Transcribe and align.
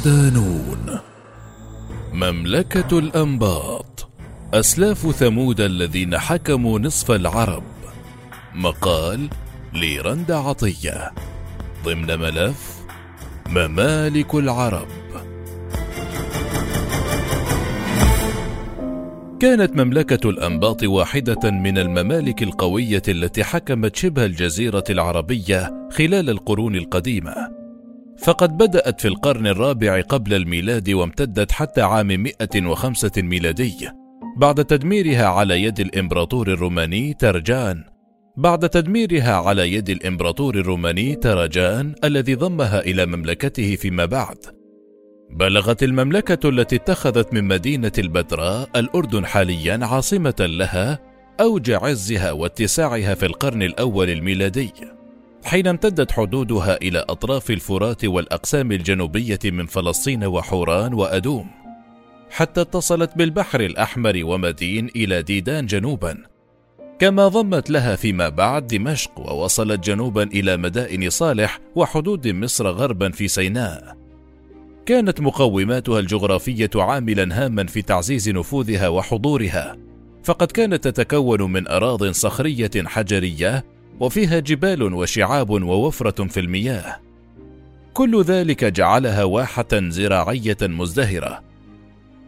صدانون 0.00 0.98
مملكة 2.12 2.98
الأنباط. 2.98 4.08
أسلاف 4.54 5.10
ثمود 5.10 5.60
الذين 5.60 6.18
حكموا 6.18 6.78
نصف 6.78 7.10
العرب. 7.10 7.62
مقال 8.54 9.28
لرند 9.74 10.30
عطية. 10.30 11.12
ضمن 11.84 12.18
ملف 12.18 12.76
ممالك 13.48 14.34
العرب. 14.34 14.88
كانت 19.40 19.72
مملكة 19.76 20.30
الأنباط 20.30 20.82
واحدة 20.82 21.50
من 21.50 21.78
الممالك 21.78 22.42
القوية 22.42 23.02
التي 23.08 23.44
حكمت 23.44 23.96
شبه 23.96 24.24
الجزيرة 24.24 24.84
العربية 24.90 25.88
خلال 25.92 26.30
القرون 26.30 26.76
القديمة. 26.76 27.59
فقد 28.22 28.56
بدأت 28.56 29.00
في 29.00 29.08
القرن 29.08 29.46
الرابع 29.46 30.00
قبل 30.00 30.34
الميلاد 30.34 30.90
وامتدت 30.90 31.52
حتى 31.52 31.80
عام 31.80 32.06
105 32.52 33.22
ميلادي. 33.22 33.88
بعد 34.36 34.64
تدميرها 34.64 35.26
على 35.26 35.62
يد 35.62 35.80
الإمبراطور 35.80 36.48
الروماني 36.48 37.14
ترجان. 37.14 37.84
بعد 38.36 38.68
تدميرها 38.68 39.32
على 39.32 39.72
يد 39.72 39.90
الإمبراطور 39.90 40.54
الروماني 40.54 41.14
ترجان 41.14 41.94
الذي 42.04 42.34
ضمها 42.34 42.80
إلى 42.80 43.06
مملكته 43.06 43.76
فيما 43.76 44.04
بعد. 44.04 44.36
بلغت 45.30 45.82
المملكة 45.82 46.48
التي 46.48 46.76
اتخذت 46.76 47.34
من 47.34 47.44
مدينة 47.44 47.92
البتراء 47.98 48.68
الأردن 48.76 49.26
حاليا 49.26 49.78
عاصمة 49.82 50.34
لها 50.40 50.98
أوج 51.40 51.70
عزها 51.70 52.32
واتساعها 52.32 53.14
في 53.14 53.26
القرن 53.26 53.62
الأول 53.62 54.10
الميلادي. 54.10 54.72
حين 55.44 55.66
امتدت 55.66 56.12
حدودها 56.12 56.76
إلى 56.76 56.98
أطراف 56.98 57.50
الفرات 57.50 58.04
والأقسام 58.04 58.72
الجنوبية 58.72 59.38
من 59.44 59.66
فلسطين 59.66 60.24
وحوران 60.24 60.94
وأدوم 60.94 61.46
حتى 62.30 62.60
اتصلت 62.60 63.10
بالبحر 63.16 63.60
الأحمر 63.60 64.20
ومدين 64.24 64.90
إلى 64.96 65.22
ديدان 65.22 65.66
جنوبا. 65.66 66.18
كما 66.98 67.28
ضمت 67.28 67.70
لها 67.70 67.96
فيما 67.96 68.28
بعد 68.28 68.66
دمشق 68.66 69.18
ووصلت 69.18 69.84
جنوبا 69.84 70.22
إلى 70.22 70.56
مدائن 70.56 71.10
صالح 71.10 71.58
وحدود 71.74 72.28
مصر 72.28 72.68
غربا 72.68 73.10
في 73.10 73.28
سيناء. 73.28 73.96
كانت 74.86 75.20
مقوماتها 75.20 76.00
الجغرافية 76.00 76.70
عاملا 76.74 77.44
هاما 77.44 77.66
في 77.66 77.82
تعزيز 77.82 78.28
نفوذها 78.28 78.88
وحضورها 78.88 79.76
فقد 80.24 80.52
كانت 80.52 80.88
تتكون 80.88 81.52
من 81.52 81.68
اراض 81.68 82.04
صخرية 82.04 82.70
حجرية 82.86 83.64
وفيها 84.00 84.38
جبال 84.38 84.82
وشعاب 84.94 85.50
ووفرة 85.50 86.26
في 86.26 86.40
المياه. 86.40 86.96
كل 87.94 88.22
ذلك 88.22 88.64
جعلها 88.64 89.24
واحة 89.24 89.68
زراعية 89.72 90.56
مزدهرة. 90.62 91.42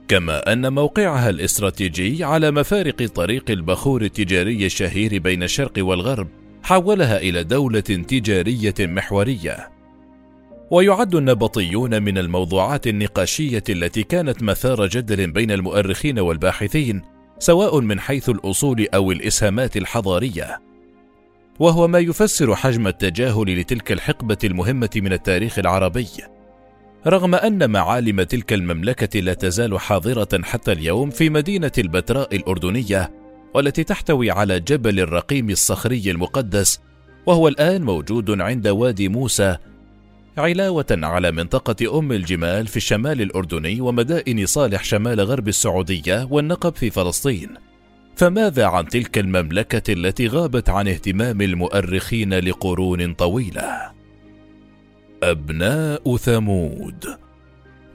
كما 0.09 0.53
أن 0.53 0.73
موقعها 0.73 1.31
الاستراتيجي 1.31 2.25
على 2.25 2.51
مفارق 2.51 3.07
طريق 3.07 3.51
البخور 3.51 4.03
التجاري 4.03 4.67
الشهير 4.67 5.19
بين 5.19 5.43
الشرق 5.43 5.73
والغرب 5.79 6.29
حولها 6.63 7.19
إلى 7.19 7.45
دولة 7.45 7.81
تجارية 7.81 8.75
محورية. 8.81 9.69
ويعد 10.71 11.15
النبطيون 11.15 12.03
من 12.03 12.19
الموضوعات 12.19 12.87
النقاشية 12.87 13.65
التي 13.69 14.03
كانت 14.03 14.43
مثار 14.43 14.87
جدل 14.87 15.31
بين 15.31 15.51
المؤرخين 15.51 16.19
والباحثين 16.19 17.03
سواء 17.39 17.81
من 17.81 18.01
حيث 18.01 18.29
الأصول 18.29 18.87
أو 18.95 19.13
الإسهامات 19.13 19.77
الحضارية. 19.77 20.72
وهو 21.59 21.89
ما 21.89 21.99
يفسر 21.99 22.57
حجم 22.57 22.87
التجاهل 22.87 23.61
لتلك 23.61 23.93
الحقبة 23.93 24.39
المهمة 24.45 24.91
من 24.97 25.13
التاريخ 25.13 25.59
العربي. 25.59 26.09
رغم 27.07 27.35
أن 27.35 27.71
معالم 27.71 28.23
تلك 28.23 28.53
المملكة 28.53 29.21
لا 29.21 29.35
تزال 29.35 29.81
حاضرة 29.81 30.43
حتى 30.43 30.73
اليوم 30.73 31.11
في 31.11 31.31
مدينة 31.31 31.73
البتراء 31.79 32.37
الأردنية، 32.37 33.11
والتي 33.55 33.85
تحتوي 33.85 34.31
على 34.31 34.61
جبل 34.61 35.01
الرقيم 35.01 35.51
الصخري 35.51 36.11
المقدس، 36.11 36.81
وهو 37.27 37.49
الآن 37.49 37.83
موجود 37.83 38.41
عند 38.41 38.69
وادي 38.69 39.09
موسى، 39.09 39.57
علاوة 40.39 40.87
على 40.91 41.33
منطقة 41.33 41.99
أم 41.99 42.13
الجمال 42.13 42.67
في 42.67 42.77
الشمال 42.77 43.23
الأردني 43.23 43.81
ومدائن 43.81 44.47
صالح 44.47 44.85
شمال 44.85 45.21
غرب 45.21 45.49
السعودية 45.49 46.29
والنقب 46.31 46.77
في 46.77 46.91
فلسطين. 46.91 47.49
فماذا 48.17 48.67
عن 48.67 48.89
تلك 48.89 49.19
المملكة 49.19 49.93
التي 49.93 50.27
غابت 50.27 50.71
عن 50.71 50.89
اهتمام 50.89 51.41
المؤرخين 51.41 52.35
لقرون 52.35 53.15
طويلة؟ 53.15 53.93
أبناء 55.23 56.17
ثمود. 56.17 57.05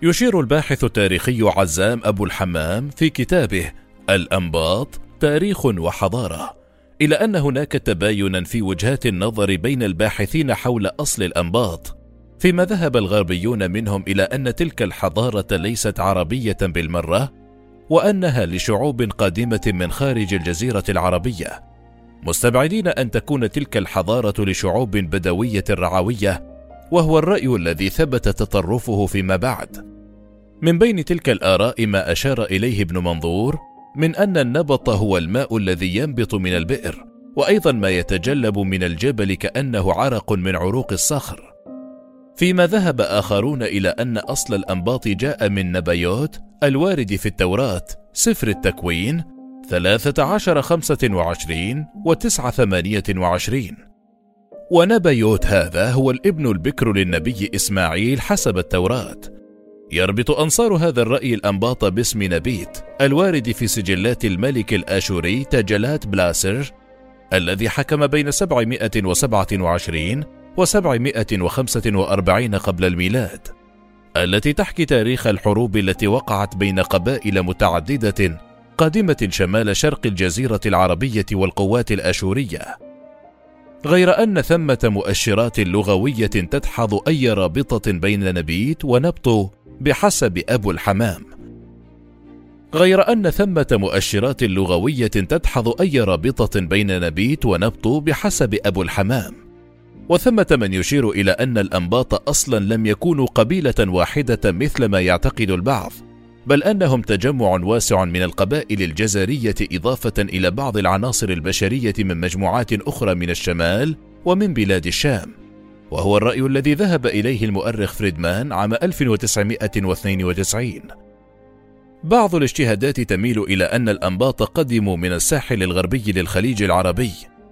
يشير 0.04 0.40
الباحث 0.40 0.84
التاريخي 0.84 1.42
عزام 1.42 2.02
أبو 2.04 2.26
الحمام 2.26 2.90
في 2.90 3.10
كتابه 3.10 3.72
الأنباط 4.10 5.00
تاريخ 5.20 5.66
وحضارة 5.66 6.58
إلى 7.02 7.16
أن 7.16 7.36
هناك 7.36 7.72
تباينا 7.72 8.44
في 8.44 8.62
وجهات 8.62 9.06
النظر 9.06 9.56
بين 9.56 9.84
الباحثين 9.84 10.54
حول 10.54 10.88
أصل 10.88 11.24
الأنباط 11.24 11.98
فيما 12.40 12.66
ذهب 12.66 12.98
الغربيون 12.98 13.72
منهم 13.72 14.04
إلى 14.08 14.24
أن 14.24 14.56
تلك 14.56 14.82
الحضارة 14.82 15.56
ليست 15.56 16.00
عربية 16.00 16.58
بالمرة 16.62 17.34
وأنها 17.90 18.46
لشعوب 18.46 19.02
قادمه 19.02 19.62
من 19.74 19.92
خارج 19.92 20.34
الجزيرة 20.34 20.84
العربية. 20.90 21.64
مستبعدين 22.24 22.88
أن 22.88 23.12
تكون 23.12 23.52
تلك 23.52 23.78
الحضارة 23.78 24.46
لشعوب 24.46 24.92
بدوية 24.92 25.64
رعوية 25.70 26.44
وهو 26.92 27.20
الرأي 27.20 27.48
الذي 27.48 27.90
ثبت 27.90 28.30
تطرفه 28.30 29.06
فيما 29.06 29.36
بعد. 29.36 29.86
من 30.62 30.78
بين 30.78 31.06
تلك 31.06 31.30
الآراء 31.30 31.86
ما 31.86 32.12
أشار 32.12 32.44
إليه 32.44 32.82
ابن 32.82 32.98
منظور 32.98 33.60
من 33.96 34.16
أن 34.16 34.38
النبط 34.38 34.90
هو 34.90 35.18
الماء 35.18 35.58
الذي 35.58 35.96
ينبط 35.96 36.36
من 36.36 36.56
البئر 36.56 37.06
وأيضا 37.36 37.72
ما 37.72 37.90
يتجلب 37.90 38.60
من 38.60 38.84
الجبل 38.84 39.34
كأنه 39.34 39.94
عرق 39.94 40.34
من 40.34 40.56
عروق 40.56 40.92
الصخر. 40.92 41.54
فيما 42.36 42.68
ذهب 42.68 43.02
آخرون 43.02 43.64
إلى 43.64 43.90
أن 43.90 44.18
أصل 44.18 44.56
الأنباط 44.56 45.08
جاء 45.08 45.50
من 45.50 45.72
نبيوت 45.72 46.40
الوارد 46.64 47.16
في 47.16 47.26
التوراة 47.26 47.86
سفر 48.14 48.48
التكوين 48.48 49.24
ثلاثة 49.70 50.24
عشر 50.24 50.62
خمسة 50.62 51.10
وعشرين 51.12 51.86
وتسعة 52.06 52.52
ثمانية 52.52 53.04
وعشرين. 53.18 53.78
ونبيوت 54.72 55.46
هذا 55.46 55.92
هو 55.92 56.12
الابن 56.12 56.48
البكر 56.48 56.94
للنبي 56.94 57.52
إسماعيل 57.56 58.22
حسب 58.22 58.58
التوراة. 58.58 59.22
يربط 59.92 60.32
أنصار 60.32 60.74
هذا 60.74 61.02
الرأي 61.02 61.34
الأنباط 61.34 61.86
باسم 61.86 62.24
نبيت 62.24 62.78
الوارد 63.02 63.52
في 63.52 63.68
سجلات 63.68 64.26
الملك 64.26 64.74
الآشوري 64.74 65.44
تجلات 65.44 66.08
بلاسر 66.08 66.72
الذي 67.34 67.70
حكم 67.70 68.08
بين 68.08 68.32
727 68.32 70.24
و745 70.58 72.56
قبل 72.56 72.86
الميلاد. 72.86 73.57
التي 74.24 74.54
تحكي 74.54 74.86
تاريخ 74.86 75.28
الحروب 75.28 75.78
التي 75.78 76.08
وقعت 76.08 76.56
بين 76.56 76.80
قبائل 76.80 77.44
متعددة 77.44 78.40
قادمة 78.78 79.28
شمال 79.30 79.78
شرق 79.78 80.00
الجزيرة 80.06 80.60
العربية 80.66 81.26
والقوات 81.32 81.92
الآشورية. 81.92 82.78
غير 83.86 84.24
أن 84.24 84.42
ثمة 84.42 84.80
مؤشرات 84.84 85.60
لغوية 85.60 86.28
تدحض 86.28 87.08
أي 87.08 87.30
رابطة 87.30 87.92
بين 87.92 88.34
نبيت 88.34 88.86
ونبط 88.86 89.54
بحسب 89.82 90.44
أبو 90.50 90.72
الحمام. 90.72 91.26
غير 92.74 93.12
أن 93.12 93.30
ثمة 93.30 93.68
مؤشرات 93.72 94.44
لغوية 94.44 95.08
تدحض 95.08 95.82
أي 95.82 96.00
رابطة 96.00 96.60
بين 96.60 97.00
نبيت 97.00 97.46
ونبط 97.46 97.88
بحسب 97.88 98.58
أبو 98.66 98.82
الحمام. 98.82 99.47
وثمة 100.10 100.48
من 100.52 100.74
يشير 100.74 101.10
إلى 101.10 101.32
أن 101.32 101.58
الأنباط 101.58 102.30
أصلا 102.30 102.76
لم 102.76 102.86
يكونوا 102.86 103.26
قبيلة 103.26 103.74
واحدة 103.80 104.52
مثل 104.52 104.86
ما 104.86 105.00
يعتقد 105.00 105.52
البعض، 105.52 105.92
بل 106.48 106.64
أنهم 106.64 107.02
تجمع 107.02 107.60
واسع 107.64 108.06
من 108.06 108.24
القبائل 108.24 108.82
الجزرية 108.82 109.56
إضافة 109.72 110.14
إلى 110.20 110.52
بعض 110.52 110.78
العناصر 110.78 111.30
البشرية 111.30 111.94
من 112.00 112.18
مجموعات 112.18 112.74
أخرى 112.74 113.16
من 113.16 113.30
الشمال 113.30 113.96
ومن 114.26 114.54
بلاد 114.54 114.88
الشام. 114.88 115.34
وهو 115.92 116.18
الرأي 116.18 116.42
الذي 116.42 116.74
ذهب 116.74 117.06
إليه 117.06 117.46
المؤرخ 117.46 117.94
فريدمان 117.94 118.52
عام 118.52 118.74
1992. 118.74 120.82
بعض 122.04 122.36
الاجتهادات 122.36 123.02
تميل 123.02 123.40
إلى 123.40 123.64
أن 123.64 123.90
الأنباط 123.90 124.44
قدموا 124.44 124.98
من 124.98 125.14
الساحل 125.14 125.64
الغربي 125.64 126.04
للخليج 126.08 126.64
العربي 126.64 127.12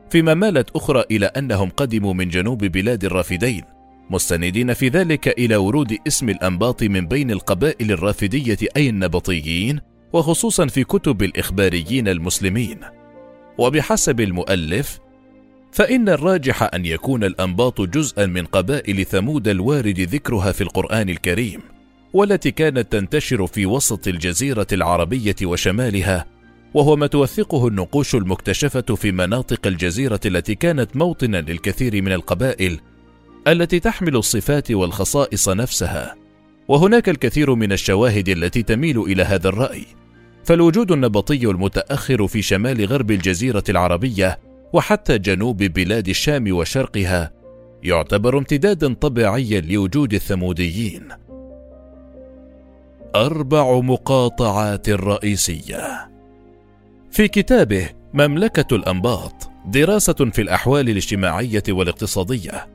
فيما 0.10 0.34
مالت 0.34 0.70
أخرى 0.76 1.04
إلى 1.12 1.26
أنهم 1.26 1.70
قدموا 1.70 2.14
من 2.14 2.30
جنوب 2.30 2.66
بلاد 2.66 3.06
الرافدين 3.06 3.64
مستندين 4.10 4.74
في 4.74 4.88
ذلك 4.88 5.28
إلى 5.28 5.56
ورود 5.56 5.98
اسم 6.08 6.30
الأنباط 6.30 6.84
من 6.84 7.08
بين 7.08 7.32
القبائل 7.32 7.92
الرافدية 7.92 8.58
أي 8.78 8.90
النبطيين 8.90 9.80
وخصوصا 10.14 10.68
في 10.68 10.84
كتب 10.84 11.24
الإخباريين 11.24 12.08
المسلمين. 12.08 12.80
وبحسب 13.58 14.20
المؤلف 14.20 15.00
فإن 15.72 16.10
الراجح 16.10 16.70
أن 16.74 16.86
يكون 16.86 17.24
الأنباط 17.24 17.82
جزءا 17.82 18.26
من 18.26 18.46
قبائل 18.46 19.06
ثمود 19.06 19.48
الوارد 19.48 20.00
ذكرها 20.00 20.52
في 20.52 20.62
القرآن 20.62 21.10
الكريم 21.10 21.62
والتي 22.14 22.52
كانت 22.52 22.92
تنتشر 22.92 23.48
في 23.48 23.66
وسط 23.66 24.08
الجزيرة 24.08 24.68
العربية 24.72 25.36
وشمالها 25.44 26.26
وهو 26.76 26.96
ما 26.96 27.08
توثقه 27.08 27.68
النقوش 27.68 28.16
المكتشفة 28.16 28.82
في 28.82 29.12
مناطق 29.12 29.68
الجزيرة 29.68 30.20
التي 30.26 30.56
كانت 30.56 30.96
موطنا 30.96 31.38
للكثير 31.42 32.02
من 32.02 32.12
القبائل 32.12 32.80
التي 33.48 33.80
تحمل 33.80 34.16
الصفات 34.16 34.72
والخصائص 34.72 35.50
نفسها. 35.50 36.16
وهناك 36.68 37.10
الكثير 37.10 37.56
من 37.56 37.72
الشواهد 37.72 38.30
التي 38.30 38.64
تميل 38.64 39.00
إلى 39.02 39.24
هذا 39.24 39.50
الرأي. 39.50 39.86
فالوجود 40.44 40.92
النبطي 40.92 41.46
المتأخر 41.46 42.28
في 42.28 42.42
شمال 42.42 42.86
غرب 42.86 43.12
الجزيرة 43.12 43.64
العربية 43.70 44.40
وحتى 44.74 45.18
جنوب 45.18 45.58
بلاد 45.58 46.08
الشام 46.08 46.52
وشرقها 46.52 47.32
يعتبر 47.84 48.38
امتدادا 48.38 48.94
طبيعيا 48.94 49.62
لوجود 49.62 50.14
الثموديين. 50.14 51.08
أربع 53.16 53.80
مقاطعات 53.80 54.90
رئيسية. 54.90 56.15
في 57.16 57.28
كتابه 57.28 57.90
مملكة 58.14 58.76
الأنباط 58.76 59.50
دراسة 59.66 60.14
في 60.14 60.42
الأحوال 60.42 60.90
الاجتماعية 60.90 61.64
والاقتصادية. 61.70 62.68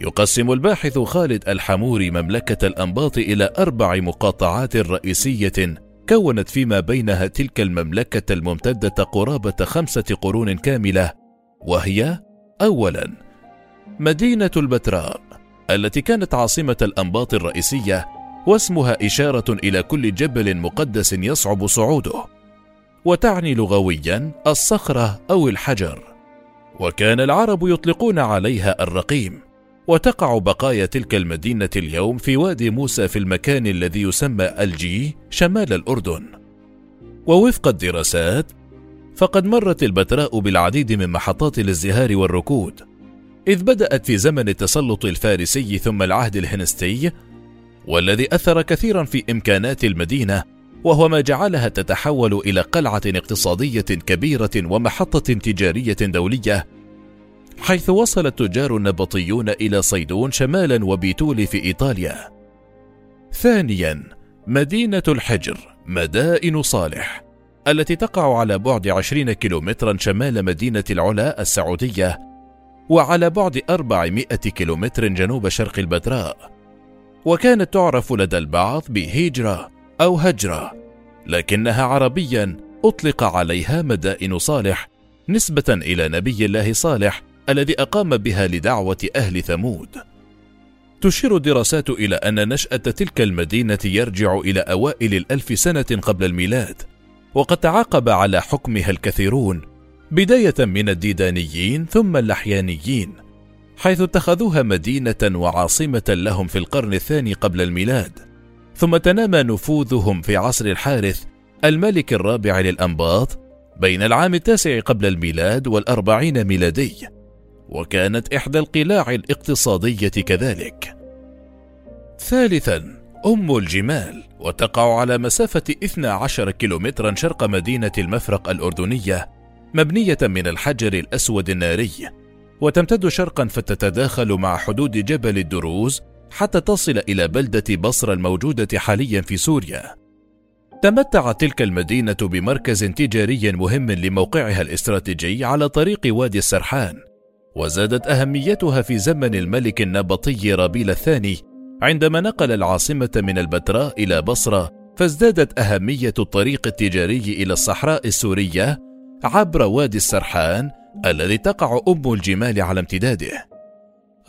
يقسم 0.00 0.52
الباحث 0.52 0.98
خالد 0.98 1.48
الحموري 1.48 2.10
مملكة 2.10 2.66
الأنباط 2.66 3.18
إلى 3.18 3.52
أربع 3.58 3.96
مقاطعات 3.96 4.76
رئيسية 4.76 5.74
كونت 6.08 6.48
فيما 6.48 6.80
بينها 6.80 7.26
تلك 7.26 7.60
المملكة 7.60 8.32
الممتدة 8.32 9.04
قرابة 9.04 9.64
خمسة 9.64 10.16
قرون 10.22 10.56
كاملة 10.56 11.12
وهي 11.60 12.18
أولا 12.62 13.12
مدينة 14.00 14.50
البتراء 14.56 15.20
التي 15.70 16.00
كانت 16.00 16.34
عاصمة 16.34 16.76
الأنباط 16.82 17.34
الرئيسية 17.34 18.06
واسمها 18.46 19.06
إشارة 19.06 19.52
إلى 19.64 19.82
كل 19.82 20.14
جبل 20.14 20.56
مقدس 20.56 21.12
يصعب 21.12 21.66
صعوده. 21.66 22.39
وتعني 23.04 23.54
لغويا 23.54 24.32
الصخرة 24.46 25.20
أو 25.30 25.48
الحجر 25.48 26.02
وكان 26.80 27.20
العرب 27.20 27.68
يطلقون 27.68 28.18
عليها 28.18 28.82
الرقيم 28.82 29.40
وتقع 29.86 30.38
بقايا 30.38 30.86
تلك 30.86 31.14
المدينة 31.14 31.70
اليوم 31.76 32.18
في 32.18 32.36
وادي 32.36 32.70
موسى 32.70 33.08
في 33.08 33.18
المكان 33.18 33.66
الذي 33.66 34.02
يسمى 34.02 34.44
ألجي 34.44 35.16
شمال 35.30 35.72
الأردن. 35.72 36.26
ووفق 37.26 37.68
الدراسات 37.68 38.52
فقد 39.16 39.44
مرت 39.44 39.82
البتراء 39.82 40.38
بالعديد 40.38 40.92
من 40.92 41.10
محطات 41.10 41.58
الازدهار 41.58 42.16
والركود، 42.16 42.80
إذ 43.48 43.62
بدأت 43.62 44.06
في 44.06 44.16
زمن 44.16 44.48
التسلط 44.48 45.04
الفارسي 45.04 45.78
ثم 45.78 46.02
العهد 46.02 46.36
الهنستي، 46.36 47.10
والذي 47.86 48.34
أثر 48.34 48.62
كثيرا 48.62 49.04
في 49.04 49.24
إمكانات 49.30 49.84
المدينة، 49.84 50.44
وهو 50.84 51.08
ما 51.08 51.20
جعلها 51.20 51.68
تتحول 51.68 52.34
إلى 52.34 52.60
قلعة 52.60 53.02
اقتصادية 53.06 53.80
كبيرة 53.80 54.50
ومحطة 54.56 55.34
تجارية 55.34 55.96
دولية 56.00 56.66
حيث 57.58 57.90
وصل 57.90 58.26
التجار 58.26 58.76
النبطيون 58.76 59.48
إلى 59.48 59.82
صيدون 59.82 60.30
شمالا 60.30 60.84
وبيتول 60.84 61.46
في 61.46 61.64
إيطاليا. 61.64 62.28
ثانيا 63.32 64.02
مدينة 64.46 65.02
الحجر 65.08 65.58
مدائن 65.86 66.62
صالح 66.62 67.24
التي 67.68 67.96
تقع 67.96 68.38
على 68.38 68.58
بعد 68.58 68.88
عشرين 68.88 69.32
كيلومترا 69.32 69.96
شمال 69.98 70.44
مدينة 70.44 70.84
العلا 70.90 71.40
السعودية 71.40 72.18
وعلى 72.88 73.30
بعد 73.30 73.62
أربعمائة 73.70 74.36
كيلومتر 74.36 75.06
جنوب 75.06 75.48
شرق 75.48 75.78
البتراء 75.78 76.50
وكانت 77.24 77.72
تعرف 77.72 78.12
لدى 78.12 78.38
البعض 78.38 78.82
بهيجرة 78.88 79.70
أو 80.00 80.16
هجرة 80.16 80.72
لكنها 81.26 81.82
عربيا 81.82 82.56
أطلق 82.84 83.22
عليها 83.24 83.82
مدائن 83.82 84.38
صالح 84.38 84.88
نسبة 85.28 85.64
إلى 85.68 86.08
نبي 86.08 86.44
الله 86.44 86.72
صالح 86.72 87.22
الذي 87.48 87.82
أقام 87.82 88.16
بها 88.16 88.46
لدعوة 88.46 89.08
أهل 89.16 89.42
ثمود. 89.42 89.88
تشير 91.00 91.36
الدراسات 91.36 91.90
إلى 91.90 92.16
أن 92.16 92.48
نشأة 92.48 92.76
تلك 92.76 93.20
المدينة 93.20 93.78
يرجع 93.84 94.38
إلى 94.38 94.60
أوائل 94.60 95.14
الألف 95.14 95.58
سنة 95.58 95.86
قبل 96.02 96.24
الميلاد، 96.24 96.82
وقد 97.34 97.56
تعاقب 97.56 98.08
على 98.08 98.40
حكمها 98.40 98.90
الكثيرون، 98.90 99.62
بداية 100.10 100.54
من 100.58 100.88
الديدانيين 100.88 101.86
ثم 101.86 102.16
اللحيانيين، 102.16 103.12
حيث 103.76 104.00
اتخذوها 104.00 104.62
مدينة 104.62 105.16
وعاصمة 105.24 106.02
لهم 106.08 106.46
في 106.46 106.58
القرن 106.58 106.94
الثاني 106.94 107.32
قبل 107.32 107.60
الميلاد، 107.60 108.29
ثم 108.80 108.96
تنامى 108.96 109.42
نفوذهم 109.42 110.22
في 110.22 110.36
عصر 110.36 110.66
الحارث 110.66 111.24
الملك 111.64 112.12
الرابع 112.12 112.60
للأنباط 112.60 113.38
بين 113.80 114.02
العام 114.02 114.34
التاسع 114.34 114.80
قبل 114.80 115.06
الميلاد 115.06 115.66
والأربعين 115.66 116.44
ميلادي 116.44 117.08
وكانت 117.68 118.34
إحدى 118.34 118.58
القلاع 118.58 119.10
الاقتصادية 119.10 120.08
كذلك. 120.08 120.96
ثالثا 122.18 123.02
أم 123.26 123.56
الجمال 123.56 124.24
وتقع 124.38 125.00
على 125.00 125.18
مسافة 125.18 125.62
12 125.84 126.50
كيلومترا 126.50 127.14
شرق 127.14 127.44
مدينة 127.44 127.92
المفرق 127.98 128.48
الأردنية 128.48 129.28
مبنية 129.74 130.18
من 130.22 130.46
الحجر 130.46 130.92
الأسود 130.92 131.50
الناري 131.50 131.90
وتمتد 132.60 133.08
شرقا 133.08 133.44
فتتداخل 133.44 134.32
مع 134.32 134.56
حدود 134.56 134.90
جبل 134.90 135.38
الدروز 135.38 136.02
حتى 136.30 136.60
تصل 136.60 137.00
إلى 137.08 137.28
بلدة 137.28 137.76
بصرة 137.76 138.12
الموجودة 138.12 138.78
حاليا 138.78 139.20
في 139.20 139.36
سوريا. 139.36 140.00
تمتعت 140.82 141.40
تلك 141.40 141.62
المدينة 141.62 142.16
بمركز 142.22 142.84
تجاري 142.84 143.52
مهم 143.52 143.90
لموقعها 143.90 144.62
الاستراتيجي 144.62 145.44
على 145.44 145.68
طريق 145.68 146.00
وادي 146.06 146.38
السرحان 146.38 146.96
وزادت 147.56 148.06
أهميتها 148.06 148.82
في 148.82 148.98
زمن 148.98 149.34
الملك 149.34 149.82
النبطي 149.82 150.54
رابيل 150.54 150.90
الثاني 150.90 151.36
عندما 151.82 152.20
نقل 152.20 152.52
العاصمة 152.52 153.10
من 153.16 153.38
البتراء 153.38 154.02
إلى 154.02 154.22
بصرة 154.22 154.70
فازدادت 154.96 155.58
أهمية 155.58 156.14
الطريق 156.18 156.66
التجاري 156.66 157.18
إلى 157.18 157.52
الصحراء 157.52 158.06
السورية 158.06 158.78
عبر 159.24 159.62
وادي 159.62 159.96
السرحان 159.96 160.70
الذي 161.06 161.38
تقع 161.38 161.80
أم 161.88 162.12
الجمال 162.12 162.62
على 162.62 162.80
امتداده. 162.80 163.48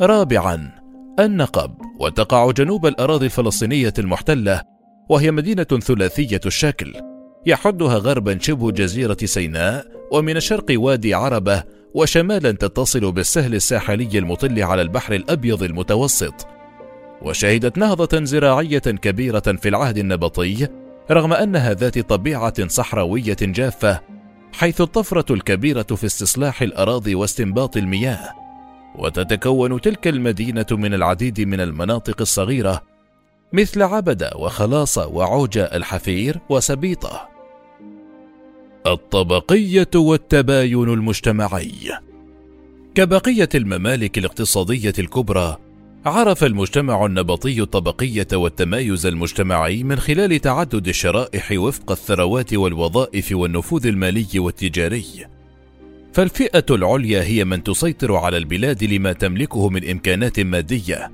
رابعا 0.02 0.81
النقب 1.26 1.72
وتقع 2.00 2.52
جنوب 2.52 2.86
الأراضي 2.86 3.26
الفلسطينية 3.26 3.94
المحتلة 4.00 4.62
وهي 5.10 5.32
مدينة 5.32 5.64
ثلاثية 5.64 6.42
الشكل. 6.46 6.94
يحدها 7.46 7.98
غربا 7.98 8.40
شبه 8.42 8.72
جزيرة 8.72 9.18
سيناء 9.24 9.86
ومن 10.12 10.38
الشرق 10.38 10.66
وادي 10.70 11.14
عربة 11.14 11.64
وشمالا 11.94 12.52
تتصل 12.52 13.12
بالسهل 13.12 13.56
الساحلي 13.56 14.18
المطل 14.20 14.64
على 14.64 14.82
البحر 14.82 15.14
الأبيض 15.14 15.64
المتوسط. 15.64 16.48
وشهدت 17.22 17.78
نهضة 17.78 18.24
زراعية 18.24 18.80
كبيرة 18.80 19.40
في 19.62 19.70
العهد 19.70 19.98
النبطي 19.98 20.68
رغم 21.12 21.34
أنها 21.34 21.74
ذات 21.74 22.00
طبيعة 22.00 22.68
صحراوية 22.68 23.38
جافة 23.42 24.02
حيث 24.54 24.82
الطفرة 24.82 25.34
الكبيرة 25.34 25.82
في 25.84 26.06
استصلاح 26.06 26.62
الأراضي 26.62 27.16
واستنباط 27.16 27.78
المياه. 27.78 28.41
وتتكون 28.96 29.82
تلك 29.82 30.08
المدينة 30.08 30.66
من 30.72 30.94
العديد 30.94 31.42
من 31.42 31.62
المناطق 31.62 32.22
الصغيرة 32.22 32.82
مثل 33.54 33.82
عبده 33.82 34.32
وخلاصه 34.36 35.08
وعوجه 35.08 35.64
الحفير 35.64 36.40
وسبيطة 36.50 37.30
الطبقية 38.88 39.90
والتباين 39.96 40.90
المجتمعي 40.90 41.72
كبقية 42.96 43.50
الممالك 43.56 44.18
الاقتصادية 44.18 44.94
الكبرى 45.00 45.58
عرف 46.06 46.44
المجتمع 46.44 47.06
النبطي 47.06 47.62
الطبقية 47.62 48.28
والتمايز 48.34 49.06
المجتمعي 49.06 49.84
من 49.84 50.00
خلال 50.00 50.40
تعدد 50.40 50.88
الشرائح 50.88 51.52
وفق 51.52 51.92
الثروات 51.92 52.54
والوظائف 52.54 53.32
والنفوذ 53.32 53.88
المالي 53.88 54.40
والتجاري. 54.40 55.26
فالفئة 56.14 56.66
العليا 56.70 57.24
هي 57.24 57.46
من 57.46 57.64
تسيطر 57.64 58.16
على 58.16 58.38
البلاد 58.38 58.84
لما 58.84 59.14
تملكه 59.14 59.70
من 59.70 59.90
إمكانات 59.90 60.40
مادية. 60.40 61.12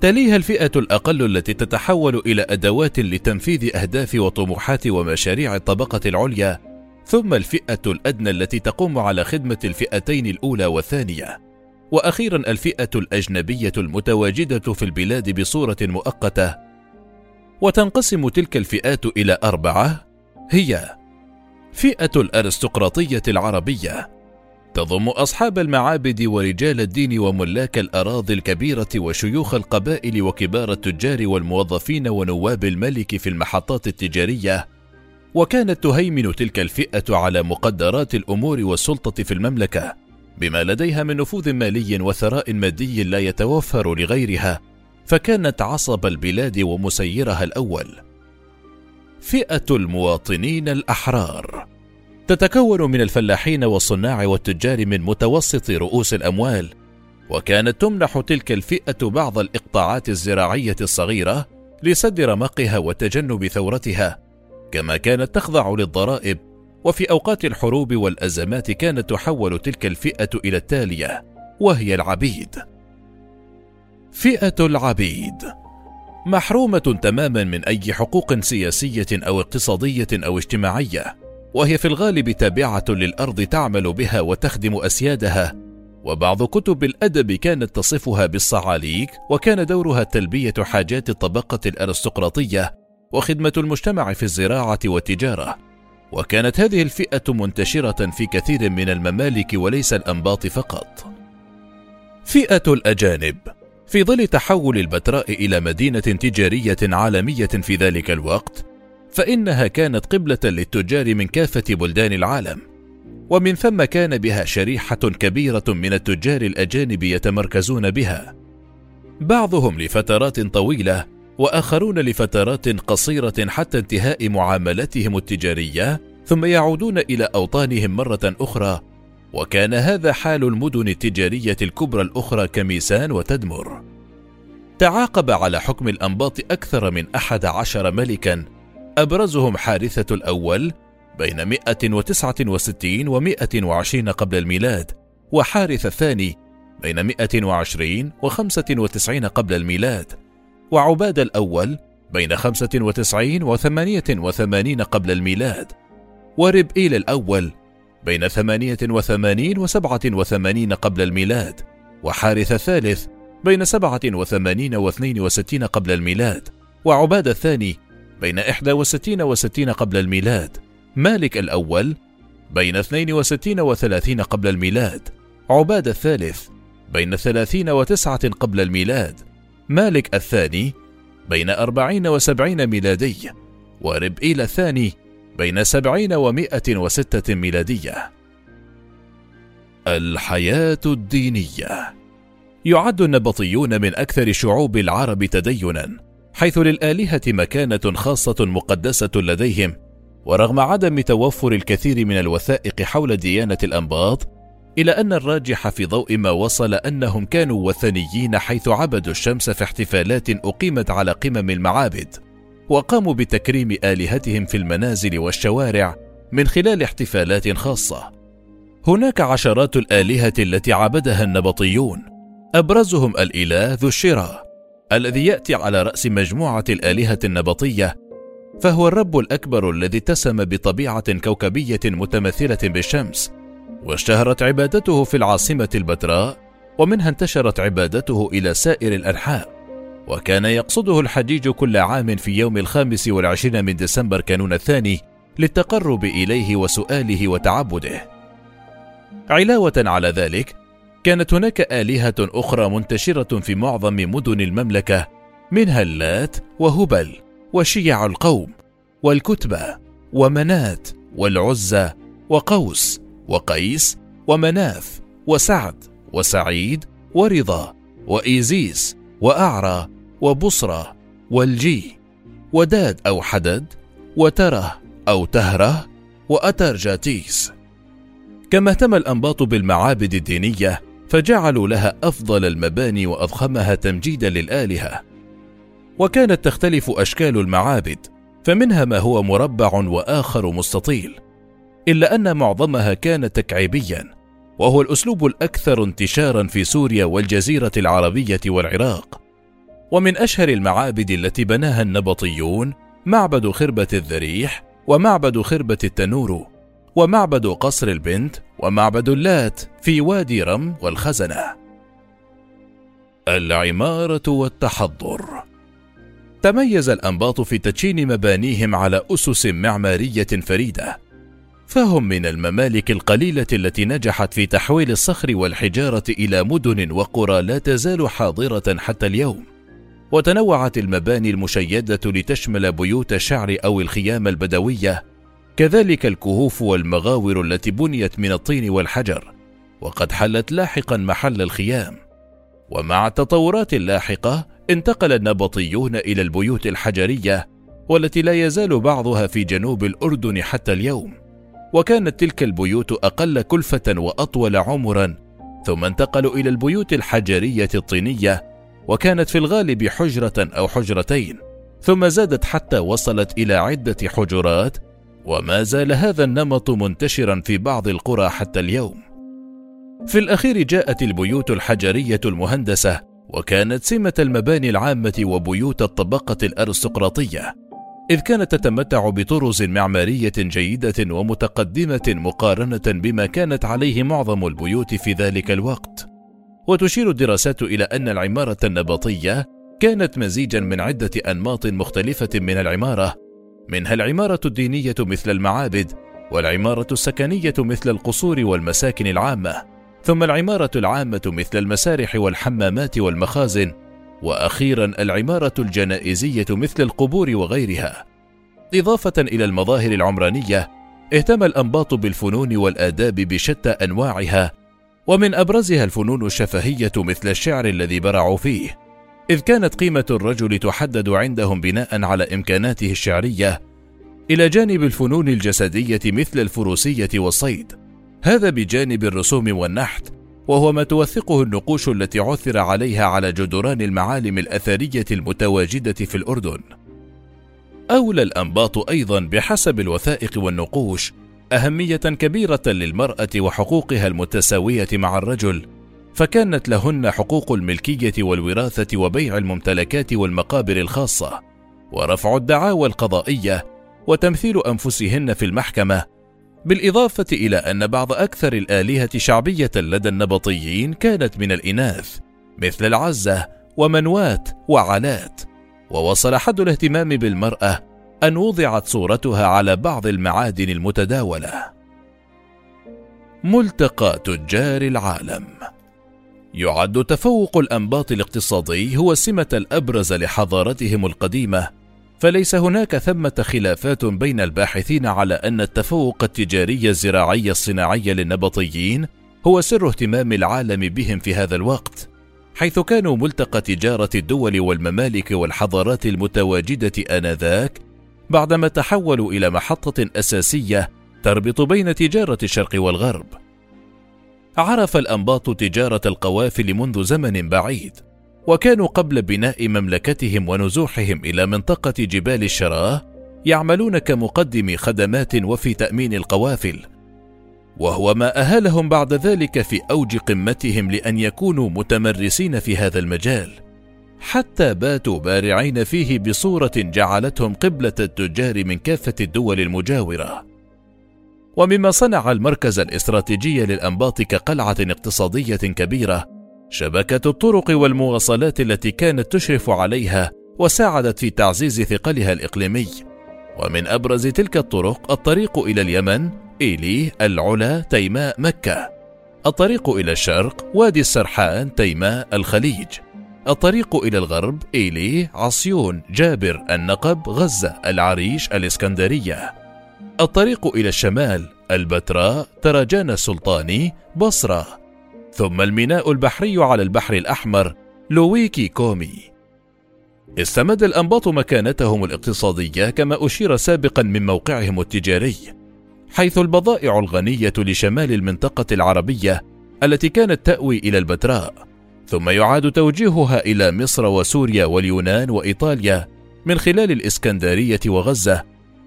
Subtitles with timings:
[0.00, 6.60] تليها الفئة الأقل التي تتحول إلى أدوات لتنفيذ أهداف وطموحات ومشاريع الطبقة العليا
[7.06, 11.40] ثم الفئة الأدنى التي تقوم على خدمة الفئتين الأولى والثانية،
[11.90, 16.54] وأخيرا الفئة الأجنبية المتواجدة في البلاد بصورة مؤقتة.
[17.60, 20.06] وتنقسم تلك الفئات إلى أربعة
[20.50, 20.99] هي:
[21.72, 24.10] فئة الأرستقراطية العربية،
[24.74, 33.16] تضم أصحاب المعابد ورجال الدين وملاك الأراضي الكبيرة وشيوخ القبائل وكبار التجار والموظفين ونواب الملك
[33.16, 34.68] في المحطات التجارية.
[35.34, 39.94] وكانت تهيمن تلك الفئة على مقدرات الأمور والسلطة في المملكة
[40.38, 44.60] بما لديها من نفوذ مالي وثراء مادي لا يتوفر لغيرها.
[45.06, 48.09] فكانت عصب البلاد ومسيرها الأول.
[49.20, 51.66] فئة المواطنين الأحرار.
[52.26, 56.68] تتكون من الفلاحين والصناع والتجار من متوسط رؤوس الأموال
[57.30, 61.46] وكانت تمنح تلك الفئة بعض الإقطاعات الزراعية الصغيرة
[61.82, 64.18] لسد رمقها وتجنب ثورتها
[64.72, 66.38] كما كانت تخضع للضرائب
[66.84, 71.24] وفي أوقات الحروب والأزمات كانت تحول تلك الفئة إلى التالية
[71.60, 72.54] وهي العبيد.
[74.12, 75.59] فئة العبيد.
[76.26, 81.16] محرومة تماما من أي حقوق سياسية أو اقتصادية أو اجتماعية
[81.54, 85.54] وهي في الغالب تابعة للأرض تعمل بها وتخدم أسيادها.
[86.04, 92.74] وبعض كتب الأدب كانت تصفها بالصعاليك وكان دورها تلبية حاجات الطبقة الأرستقراطية
[93.12, 95.58] وخدمة المجتمع في الزراعة والتجارة.
[96.12, 101.06] وكانت هذه الفئة منتشرة في كثير من الممالك وليس الأنباط فقط.
[102.24, 103.36] فئة الأجانب.
[103.90, 108.66] في ظل تحول البتراء إلى مدينة تجارية عالمية في ذلك الوقت
[109.10, 112.60] فإنها كانت قبلة للتجار من كافة بلدان العالم،
[113.30, 118.34] ومن ثم كان بها شريحة كبيرة من التجار الأجانب يتمركزون بها،
[119.20, 121.06] بعضهم لفترات طويلة،
[121.38, 128.80] وآخرون لفترات قصيرة حتى انتهاء معاملتهم التجارية، ثم يعودون إلى أوطانهم مرة أخرى،
[129.32, 133.82] وكان هذا حال المدن التجارية الكبرى الأخرى كميسان وتدمر.
[134.78, 138.44] تعاقب على حكم الأنباط أكثر من أحد عشر ملكا
[138.98, 140.72] أبرزهم حارثة الأول
[141.18, 144.90] بين 169 و 120 قبل الميلاد
[145.32, 146.36] وحارث الثاني
[146.82, 150.12] بين 120 و 95 قبل الميلاد
[150.70, 151.78] وعباد الأول
[152.12, 155.72] بين 95 و 88 قبل الميلاد
[156.36, 157.52] وربئيل الأول
[158.04, 161.60] بين 88 و 87 قبل الميلاد
[162.02, 163.06] وحارث الثالث
[163.44, 164.14] بين 87
[164.74, 166.48] و 62 قبل الميلاد
[166.84, 167.76] وعباد الثاني
[168.20, 170.56] بين 61 و 60 قبل الميلاد
[170.96, 171.96] مالك الأول
[172.50, 175.08] بين 62 و 30 قبل الميلاد
[175.50, 176.48] عباد الثالث
[176.92, 179.20] بين 30 و 9 قبل الميلاد
[179.68, 180.74] مالك الثاني
[181.28, 183.30] بين 40 و 70 ميلادي
[183.80, 184.92] وربئيل الثاني
[185.40, 188.10] بين 70 و 106 ميلادية.
[189.86, 191.94] الحياة الدينية.
[192.64, 195.96] يعد النبطيون من أكثر شعوب العرب تدينا
[196.34, 199.76] حيث للآلهة مكانة خاصة مقدسة لديهم
[200.24, 204.28] ورغم عدم توفر الكثير من الوثائق حول ديانة الأنباط
[204.78, 210.30] إلى أن الراجح في ضوء ما وصل أنهم كانوا وثنيين حيث عبدوا الشمس في احتفالات
[210.30, 212.29] أقيمت على قمم المعابد.
[212.70, 215.96] وقاموا بتكريم آلهتهم في المنازل والشوارع
[216.32, 218.12] من خلال احتفالات خاصة.
[218.86, 222.02] هناك عشرات الآلهة التي عبدها النبطيون.
[222.54, 224.42] أبرزهم الإله ذو الشرى
[224.92, 227.96] الذي يأتي على رأس مجموعة الآلهة النبطية
[228.60, 233.32] فهو الرب الأكبر الذي اتسم بطبيعة كوكبية متمثلة بالشمس
[233.84, 236.36] واشتهرت عبادته في العاصمة البتراء
[236.78, 239.59] ومنها انتشرت عبادته إلى سائر الأنحاء.
[240.10, 245.00] وكان يقصده الحجيج كل عام في يوم الخامس والعشرين من ديسمبر كانون الثاني
[245.38, 248.08] للتقرب إليه وسؤاله وتعبده.
[249.30, 250.56] علاوة على ذلك
[251.04, 255.08] كانت هناك آلهة أخرى منتشرة في معظم مدن المملكة
[255.52, 257.16] منها اللات وهبل
[257.52, 258.52] وشيع القوم
[259.02, 259.76] والكتبة
[260.12, 261.90] ومنات والعزى
[262.28, 267.74] وقوس وقيس ومناف وسعد وسعيد ورضا
[268.06, 269.88] وإيزيس وأعرى
[270.20, 270.96] وبصرة
[271.30, 271.98] والجي
[272.52, 273.64] وداد أو حدد
[274.16, 275.86] وتره أو تهره
[276.28, 277.52] وأترجاتيس.
[278.50, 285.02] كما اهتم الأنباط بالمعابد الدينية فجعلوا لها أفضل المباني وأضخمها تمجيدا للآلهة.
[285.98, 288.06] وكانت تختلف أشكال المعابد
[288.44, 291.20] فمنها ما هو مربع وآخر مستطيل
[291.88, 294.14] إلا أن معظمها كان تكعيبيا
[294.58, 299.20] وهو الأسلوب الأكثر انتشارا في سوريا والجزيرة العربية والعراق.
[299.90, 302.74] ومن أشهر المعابد التي بناها النبطيون
[303.06, 306.46] معبد خربة الذريح ومعبد خربة التنور
[306.96, 311.44] ومعبد قصر البنت ومعبد اللات في وادي رم والخزنة.
[313.28, 315.24] العمارة والتحضر
[316.42, 320.98] تميز الأنباط في تدشين مبانيهم على أسس معمارية فريدة،
[321.66, 328.08] فهم من الممالك القليلة التي نجحت في تحويل الصخر والحجارة إلى مدن وقرى لا تزال
[328.08, 329.44] حاضرة حتى اليوم.
[330.12, 335.04] وتنوعت المباني المشيدة لتشمل بيوت الشعر أو الخيام البدوية،
[335.56, 339.34] كذلك الكهوف والمغاور التي بنيت من الطين والحجر،
[339.80, 341.96] وقد حلت لاحقا محل الخيام.
[342.70, 347.48] ومع التطورات اللاحقة انتقل النبطيون إلى البيوت الحجرية
[347.88, 351.14] والتي لا يزال بعضها في جنوب الأردن حتى اليوم.
[351.72, 355.16] وكانت تلك البيوت أقل كلفة وأطول عمرا
[355.66, 358.49] ثم انتقلوا إلى البيوت الحجرية الطينية
[358.90, 361.38] وكانت في الغالب حجرة أو حجرتين
[361.82, 364.76] ثم زادت حتى وصلت إلى عدة حجرات
[365.24, 368.94] وما زال هذا النمط منتشرا في بعض القرى حتى اليوم
[370.06, 377.54] في الأخير جاءت البيوت الحجرية المهندسة وكانت سمة المباني العامة وبيوت الطبقة الأرستقراطية
[378.10, 385.50] إذ كانت تتمتع بطرز معمارية جيدة ومتقدمة مقارنة بما كانت عليه معظم البيوت في ذلك
[385.50, 386.09] الوقت.
[386.68, 389.46] وتشير الدراسات إلى أن العمارة النبطية
[389.80, 393.14] كانت مزيجا من عدة أنماط مختلفة من العمارة،
[393.68, 395.92] منها العمارة الدينية مثل المعابد،
[396.32, 399.62] والعمارة السكنية مثل القصور والمساكن العامة،
[400.02, 403.72] ثم العمارة العامة مثل المسارح والحمامات والمخازن،
[404.22, 408.04] وأخيرا العمارة الجنائزية مثل القبور وغيرها.
[408.74, 410.70] إضافة إلى المظاهر العمرانية
[411.14, 414.59] اهتم الأنباط بالفنون والآداب بشتى أنواعها.
[415.10, 418.78] ومن أبرزها الفنون الشفهية مثل الشعر الذي برعوا فيه.
[419.30, 423.60] إذ كانت قيمة الرجل تحدد عندهم بناء على إمكاناته الشعرية
[424.30, 427.72] إلى جانب الفنون الجسدية مثل الفروسية والصيد.
[428.22, 430.12] هذا بجانب الرسوم والنحت
[430.48, 436.60] وهو ما توثقه النقوش التي عثر عليها على جدران المعالم الأثرية المتواجدة في الأردن.
[437.90, 441.12] أولى الأنباط أيضا بحسب الوثائق والنقوش
[441.52, 445.66] أهمية كبيرة للمرأة وحقوقها المتساوية مع الرجل
[446.14, 451.40] فكانت لهن حقوق الملكية والوراثة وبيع الممتلكات والمقابر الخاصة
[451.92, 453.66] ورفع الدعاوى القضائية
[454.06, 456.04] وتمثيل أنفسهن في المحكمة
[456.64, 462.18] بالإضافة إلى أن بعض أكثر الآلهة شعبية لدى النبطيين كانت من الإناث
[462.58, 465.42] مثل العزة ومنوات وعلات
[465.90, 467.89] ووصل حد الاهتمام بالمرأة
[468.22, 471.52] أن وضعت صورتها على بعض المعادن المتداولة.
[473.44, 475.44] ملتقى تجار العالم.
[476.54, 481.68] يعد تفوق الأنباط الاقتصادي هو السمة الأبرز لحضارتهم القديمة
[482.18, 489.06] فليس هناك ثمة خلافات بين الباحثين على أن التفوق التجاري الزراعي الصناعي للنبطيين
[489.46, 492.08] هو سر اهتمام العالم بهم في هذا الوقت،
[492.54, 497.78] حيث كانوا ملتقى تجارة الدول والممالك والحضارات المتواجدة آنذاك،
[498.30, 500.90] بعدما تحولوا إلى محطة أساسية
[501.22, 503.26] تربط بين تجارة الشرق والغرب.
[504.56, 507.92] عرف الأنباط تجارة القوافل منذ زمن بعيد،
[508.46, 513.06] وكانوا قبل بناء مملكتهم ونزوحهم إلى منطقة جبال الشراه
[513.46, 516.80] يعملون كمقدم خدمات وفي تأمين القوافل
[517.76, 523.50] وهو ما أهلهم بعد ذلك في أوج قمتهم لأن يكونوا متمرسين في هذا المجال
[524.20, 530.46] حتى باتوا بارعين فيه بصورة جعلتهم قبلة التجار من كافة الدول المجاورة.
[531.56, 536.24] ومما صنع المركز الاستراتيجي للأنباط كقلعة اقتصادية كبيرة
[536.70, 542.88] شبكة الطرق والمواصلات التي كانت تشرف عليها وساعدت في تعزيز ثقلها الإقليمي.
[543.58, 546.30] ومن أبرز تلك الطرق الطريق إلى اليمن
[546.60, 548.90] إيلي العلا تيماء مكة.
[549.46, 552.86] الطريق إلى الشرق وادي السرحان تيماء الخليج.
[553.48, 559.54] الطريق إلى الغرب إيلي عصيون جابر النقب غزة العريش الإسكندرية.
[560.20, 564.66] الطريق إلى الشمال البتراء ترجان السلطاني بصرة.
[565.32, 567.74] ثم الميناء البحري على البحر الأحمر
[568.10, 569.30] لويكي كومي.
[570.38, 575.36] استمد الأنباط مكانتهم الاقتصادية كما أشير سابقا من موقعهم التجاري
[576.12, 579.42] حيث البضائع الغنية لشمال المنطقة العربية
[579.82, 581.69] التي كانت تأوي إلى البتراء.
[582.10, 586.08] ثم يعاد توجيهها إلى مصر وسوريا واليونان وإيطاليا
[586.46, 588.42] من خلال الإسكندرية وغزة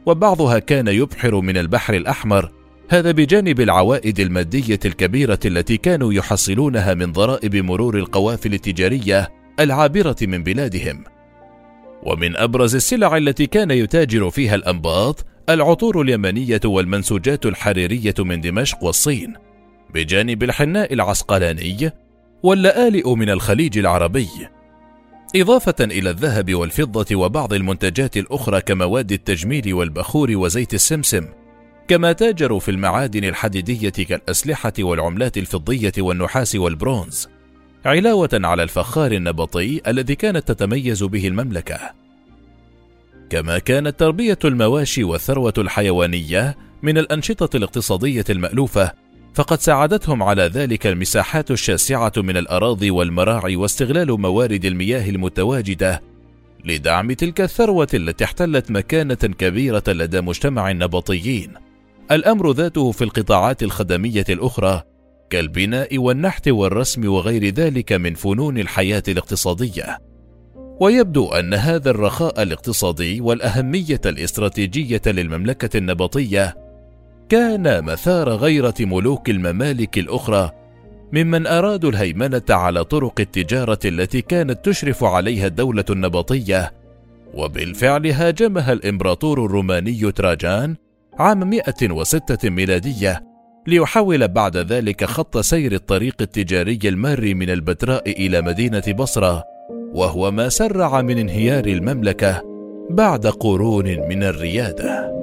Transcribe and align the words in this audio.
وبعضها 0.05 0.59
كان 0.59 0.88
يبحر 0.88 1.41
من 1.41 1.57
البحر 1.57 1.93
الأحمر 1.93 2.51
هذا 2.89 3.12
بجانب 3.12 3.62
العوائد 3.62 4.19
المادية 4.19 4.79
الكبيرة 4.86 5.39
التي 5.45 5.77
كانوا 5.77 6.13
يحصلونها 6.13 6.93
من 6.93 7.12
ضرائب 7.12 7.55
مرور 7.55 7.97
القوافل 7.97 8.53
التجارية 8.53 9.31
العابرة 9.59 10.15
من 10.21 10.43
بلادهم. 10.43 11.03
ومن 12.03 12.38
أبرز 12.38 12.75
السلع 12.75 13.17
التي 13.17 13.45
كان 13.45 13.71
يتاجر 13.71 14.29
فيها 14.29 14.55
الأنباط 14.55 15.25
العطور 15.49 16.01
اليمنية 16.01 16.62
والمنسوجات 16.65 17.45
الحريرية 17.45 18.15
من 18.19 18.41
دمشق 18.41 18.83
والصين. 18.83 19.33
بجانب 19.93 20.43
الحناء 20.43 20.93
العسقلاني 20.93 21.91
واللآلئ 22.43 23.15
من 23.15 23.29
الخليج 23.29 23.77
العربي. 23.77 24.29
إضافة 25.36 25.75
إلى 25.82 26.10
الذهب 26.10 26.53
والفضة 26.53 27.15
وبعض 27.15 27.53
المنتجات 27.53 28.17
الأخرى 28.17 28.62
كمواد 28.62 29.12
التجميل 29.12 29.73
والبخور 29.73 30.32
وزيت 30.32 30.73
السمسم 30.73 31.25
كما 31.88 32.12
تاجروا 32.12 32.60
في 32.60 32.71
المعادن 32.71 33.23
الحديدية 33.23 33.89
كالأسلحة 33.89 34.73
والعملات 34.79 35.38
الفضية 35.38 35.91
والنحاس 35.97 36.56
والبرونز 36.56 37.27
علاوة 37.86 38.29
على 38.34 38.63
الفخار 38.63 39.12
النبطي 39.12 39.82
الذي 39.88 40.15
كانت 40.15 40.51
تتميز 40.51 41.03
به 41.03 41.27
المملكة. 41.27 41.79
كما 43.29 43.60
كانت 43.60 43.99
تربية 43.99 44.39
المواشي 44.45 45.03
والثروة 45.03 45.53
الحيوانية 45.58 46.58
من 46.82 46.97
الأنشطة 46.97 47.58
الاقتصادية 47.58 48.25
المألوفة 48.29 49.02
فقد 49.34 49.62
ساعدتهم 49.62 50.24
على 50.24 50.43
ذلك 50.43 50.88
المساحات 50.88 51.52
الشاسعة 51.52 52.13
من 52.17 52.38
الأراضي 52.38 52.91
والمراعي 52.91 53.56
واستغلال 53.56 54.22
موارد 54.22 54.65
المياه 54.65 55.10
المتواجدة 55.10 56.02
لدعم 56.65 57.12
تلك 57.12 57.41
الثروة 57.41 57.88
التي 57.93 58.24
احتلت 58.24 58.72
مكانة 58.72 59.15
كبيرة 59.15 59.84
لدى 59.88 60.22
مجتمع 60.22 60.72
النبطيين. 60.72 61.54
الأمر 62.12 62.52
ذاته 62.52 62.91
في 62.91 63.04
القطاعات 63.04 63.63
الخدمية 63.63 64.26
الأخرى 64.30 64.82
كالبناء 65.30 65.98
والنحت 65.98 66.48
والرسم 66.48 67.10
وغير 67.10 67.50
ذلك 67.50 67.93
من 67.93 68.13
فنون 68.13 68.58
الحياة 68.58 69.04
الاقتصادية. 69.08 70.00
ويبدو 70.80 71.28
أن 71.28 71.54
هذا 71.54 71.89
الرخاء 71.89 72.43
الاقتصادي 72.43 73.22
والأهمية 73.22 74.02
الاستراتيجية 74.06 75.02
للمملكة 75.06 75.78
النبطية 75.78 76.62
كان 77.29 77.83
مثار 77.83 78.29
غيرة 78.29 78.73
ملوك 78.79 79.29
الممالك 79.29 79.97
الأخرى 79.97 80.51
ممن 81.13 81.47
أرادوا 81.47 81.89
الهيمنة 81.89 82.41
على 82.49 82.83
طرق 82.83 83.19
التجارة 83.19 83.79
التي 83.86 84.21
كانت 84.21 84.65
تشرف 84.65 85.03
عليها 85.03 85.47
الدولة 85.47 85.86
النبطية. 85.89 86.71
وبالفعل 87.33 88.07
هاجمها 88.07 88.73
الإمبراطور 88.73 89.45
الروماني 89.45 90.12
تراجان 90.12 90.75
عام 91.19 91.49
106 91.49 92.49
ميلادية 92.49 93.23
ليحاول 93.67 94.27
بعد 94.27 94.57
ذلك 94.57 95.05
خط 95.05 95.38
سير 95.38 95.71
الطريق 95.71 96.15
التجاري 96.21 96.79
المار 96.86 97.36
من 97.36 97.49
البتراء 97.49 98.09
إلى 98.09 98.41
مدينة 98.41 98.83
بصرة 98.97 99.43
وهو 99.93 100.31
ما 100.31 100.49
سرع 100.49 101.01
من 101.01 101.17
انهيار 101.17 101.65
المملكة 101.65 102.41
بعد 102.89 103.27
قرون 103.27 103.86
من 103.86 104.23
الريادة. 104.23 105.22